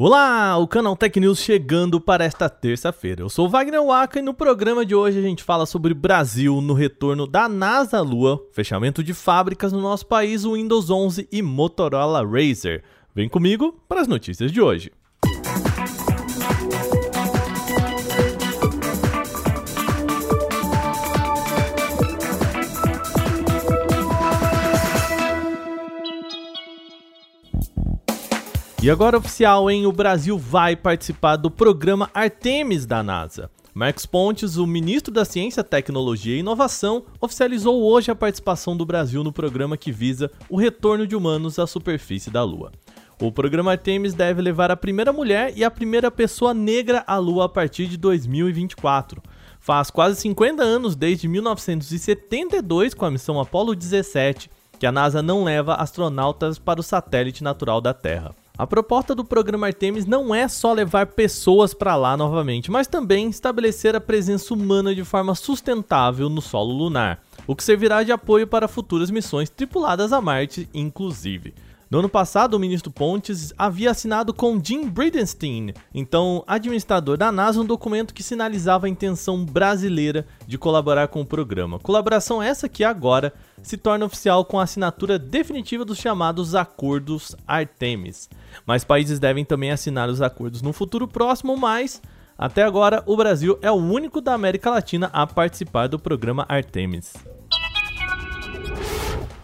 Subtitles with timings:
[0.00, 3.22] Olá, o canal Tech News chegando para esta terça-feira.
[3.22, 6.72] Eu sou Wagner Waka e no programa de hoje a gente fala sobre Brasil no
[6.72, 11.42] retorno da NASA à Lua, fechamento de fábricas no nosso país, o Windows 11 e
[11.42, 12.84] Motorola Razer.
[13.12, 14.92] Vem comigo para as notícias de hoje.
[28.80, 29.86] E agora oficial, hein?
[29.86, 33.50] O Brasil vai participar do programa Artemis da NASA.
[33.74, 39.24] Marcos Pontes, o ministro da Ciência, Tecnologia e Inovação, oficializou hoje a participação do Brasil
[39.24, 42.70] no programa que visa o retorno de humanos à superfície da Lua.
[43.20, 47.46] O programa Artemis deve levar a primeira mulher e a primeira pessoa negra à Lua
[47.46, 49.20] a partir de 2024.
[49.58, 55.42] Faz quase 50 anos desde 1972, com a missão Apollo 17, que a NASA não
[55.42, 58.32] leva astronautas para o satélite natural da Terra.
[58.58, 63.30] A proposta do programa Artemis não é só levar pessoas para lá novamente, mas também
[63.30, 68.48] estabelecer a presença humana de forma sustentável no solo lunar, o que servirá de apoio
[68.48, 71.54] para futuras missões tripuladas a Marte, inclusive.
[71.90, 77.62] No ano passado, o ministro Pontes havia assinado com Jim Bridenstine, então administrador da NASA,
[77.62, 81.78] um documento que sinalizava a intenção brasileira de colaborar com o programa.
[81.78, 88.28] Colaboração essa que agora se torna oficial com a assinatura definitiva dos chamados Acordos Artemis.
[88.66, 92.02] Mais países devem também assinar os acordos no futuro próximo, mas
[92.36, 97.14] até agora o Brasil é o único da América Latina a participar do programa Artemis.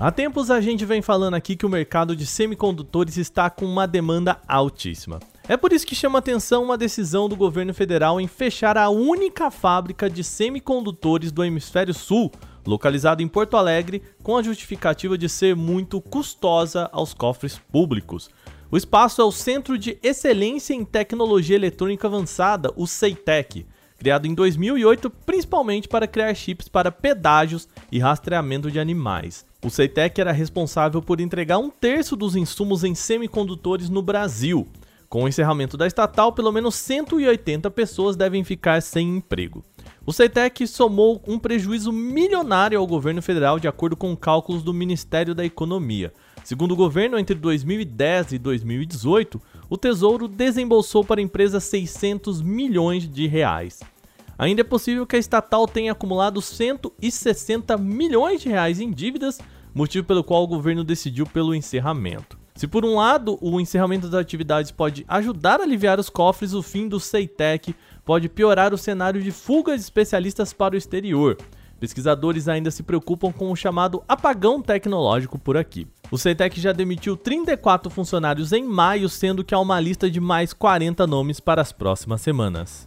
[0.04, 3.88] Há tempos a gente vem falando aqui que o mercado de semicondutores está com uma
[3.88, 5.18] demanda altíssima.
[5.48, 9.50] É por isso que chama atenção uma decisão do governo federal em fechar a única
[9.50, 12.30] fábrica de semicondutores do hemisfério sul,
[12.66, 18.28] localizada em Porto Alegre, com a justificativa de ser muito custosa aos cofres públicos.
[18.70, 23.66] O espaço é o Centro de Excelência em Tecnologia Eletrônica Avançada, o CEITEC,
[24.04, 29.46] criado em 2008 principalmente para criar chips para pedágios e rastreamento de animais.
[29.64, 34.68] O Ceitec era responsável por entregar um terço dos insumos em semicondutores no Brasil.
[35.08, 39.64] Com o encerramento da estatal, pelo menos 180 pessoas devem ficar sem emprego.
[40.04, 45.34] O Ceitec somou um prejuízo milionário ao governo federal, de acordo com cálculos do Ministério
[45.34, 46.12] da Economia.
[46.44, 53.08] Segundo o governo, entre 2010 e 2018, o Tesouro desembolsou para a empresa 600 milhões
[53.08, 53.80] de reais.
[54.38, 59.38] Ainda é possível que a estatal tenha acumulado 160 milhões de reais em dívidas,
[59.74, 62.38] motivo pelo qual o governo decidiu pelo encerramento.
[62.54, 66.62] Se por um lado o encerramento das atividades pode ajudar a aliviar os cofres, o
[66.62, 67.74] fim do CEITEC
[68.04, 71.36] pode piorar o cenário de fuga de especialistas para o exterior.
[71.80, 75.86] Pesquisadores ainda se preocupam com o chamado apagão tecnológico por aqui.
[76.10, 80.52] O CETEC já demitiu 34 funcionários em maio, sendo que há uma lista de mais
[80.52, 82.86] 40 nomes para as próximas semanas.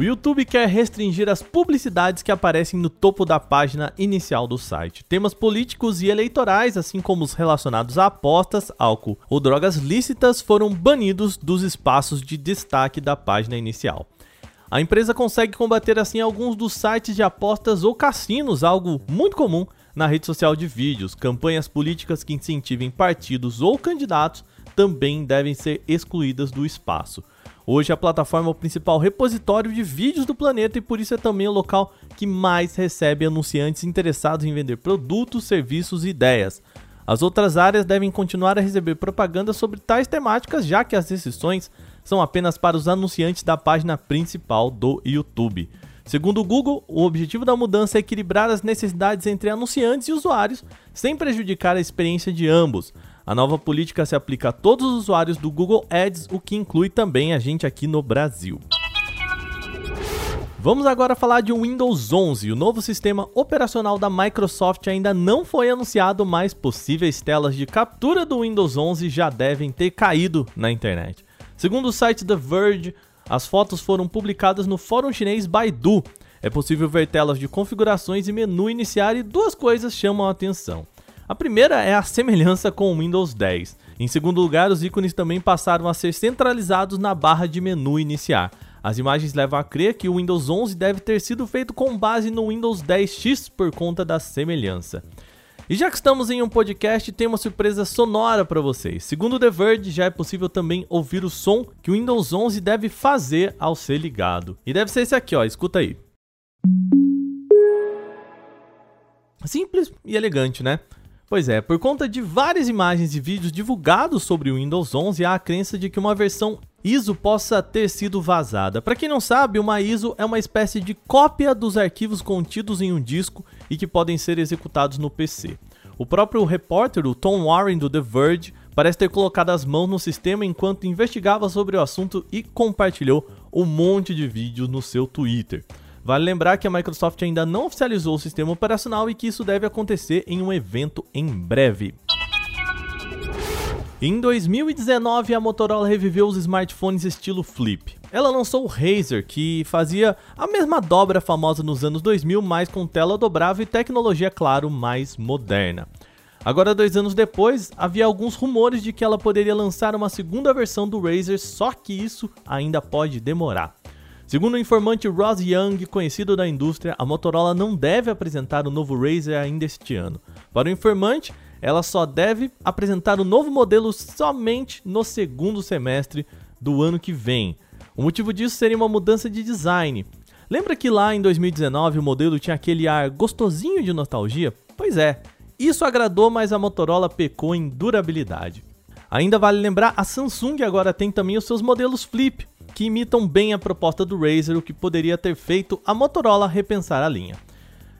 [0.00, 5.04] O YouTube quer restringir as publicidades que aparecem no topo da página inicial do site.
[5.04, 10.72] Temas políticos e eleitorais, assim como os relacionados a apostas, álcool ou drogas lícitas, foram
[10.72, 14.06] banidos dos espaços de destaque da página inicial.
[14.70, 19.66] A empresa consegue combater assim alguns dos sites de apostas ou cassinos, algo muito comum
[19.94, 21.14] na rede social de vídeos.
[21.14, 27.22] Campanhas políticas que incentivem partidos ou candidatos também devem ser excluídas do espaço.
[27.72, 31.16] Hoje a plataforma é o principal repositório de vídeos do planeta e por isso é
[31.16, 36.60] também o local que mais recebe anunciantes interessados em vender produtos, serviços e ideias.
[37.06, 41.70] As outras áreas devem continuar a receber propaganda sobre tais temáticas, já que as restrições
[42.02, 45.70] são apenas para os anunciantes da página principal do YouTube.
[46.04, 50.64] Segundo o Google, o objetivo da mudança é equilibrar as necessidades entre anunciantes e usuários,
[50.92, 52.92] sem prejudicar a experiência de ambos.
[53.30, 56.90] A nova política se aplica a todos os usuários do Google Ads, o que inclui
[56.90, 58.58] também a gente aqui no Brasil.
[60.58, 62.50] Vamos agora falar de Windows 11.
[62.50, 68.26] O novo sistema operacional da Microsoft ainda não foi anunciado, mas possíveis telas de captura
[68.26, 71.24] do Windows 11 já devem ter caído na internet.
[71.56, 72.96] Segundo o site The Verge,
[73.28, 76.02] as fotos foram publicadas no fórum chinês Baidu.
[76.42, 80.84] É possível ver telas de configurações e menu iniciar e duas coisas chamam a atenção.
[81.30, 83.78] A primeira é a semelhança com o Windows 10.
[84.00, 88.50] Em segundo lugar, os ícones também passaram a ser centralizados na barra de menu iniciar.
[88.82, 92.32] As imagens levam a crer que o Windows 11 deve ter sido feito com base
[92.32, 95.04] no Windows 10X por conta da semelhança.
[95.68, 99.04] E já que estamos em um podcast, tem uma surpresa sonora para vocês.
[99.04, 102.88] Segundo The Verge, já é possível também ouvir o som que o Windows 11 deve
[102.88, 104.58] fazer ao ser ligado.
[104.66, 105.96] E deve ser esse aqui, ó, escuta aí.
[109.44, 110.80] Simples e elegante, né?
[111.30, 115.34] Pois é, por conta de várias imagens e vídeos divulgados sobre o Windows 11, há
[115.34, 118.82] a crença de que uma versão ISO possa ter sido vazada.
[118.82, 122.92] Para quem não sabe, uma ISO é uma espécie de cópia dos arquivos contidos em
[122.92, 125.56] um disco e que podem ser executados no PC.
[125.96, 130.00] O próprio repórter, o Tom Warren do The Verge, parece ter colocado as mãos no
[130.00, 135.64] sistema enquanto investigava sobre o assunto e compartilhou um monte de vídeos no seu Twitter.
[136.02, 139.66] Vale lembrar que a Microsoft ainda não oficializou o sistema operacional e que isso deve
[139.66, 141.94] acontecer em um evento em breve.
[144.02, 147.98] Em 2019, a Motorola reviveu os smartphones estilo flip.
[148.10, 152.86] Ela lançou o Razer, que fazia a mesma dobra famosa nos anos 2000, mas com
[152.86, 155.86] tela dobrável e tecnologia, claro, mais moderna.
[156.42, 160.88] Agora, dois anos depois, havia alguns rumores de que ela poderia lançar uma segunda versão
[160.88, 163.79] do Razer, só que isso ainda pode demorar.
[164.30, 168.94] Segundo o informante Ross Young, conhecido da indústria, a Motorola não deve apresentar o novo
[168.94, 170.20] Razer ainda este ano.
[170.52, 176.24] Para o informante, ela só deve apresentar o novo modelo somente no segundo semestre
[176.60, 177.56] do ano que vem.
[177.96, 180.06] O motivo disso seria uma mudança de design.
[180.48, 184.54] Lembra que lá em 2019 o modelo tinha aquele ar gostosinho de nostalgia?
[184.76, 185.24] Pois é,
[185.58, 188.62] isso agradou, mas a Motorola pecou em durabilidade.
[189.10, 193.52] Ainda vale lembrar, a Samsung agora tem também os seus modelos Flip, que imitam bem
[193.52, 197.36] a proposta do Razer, o que poderia ter feito a Motorola repensar a linha.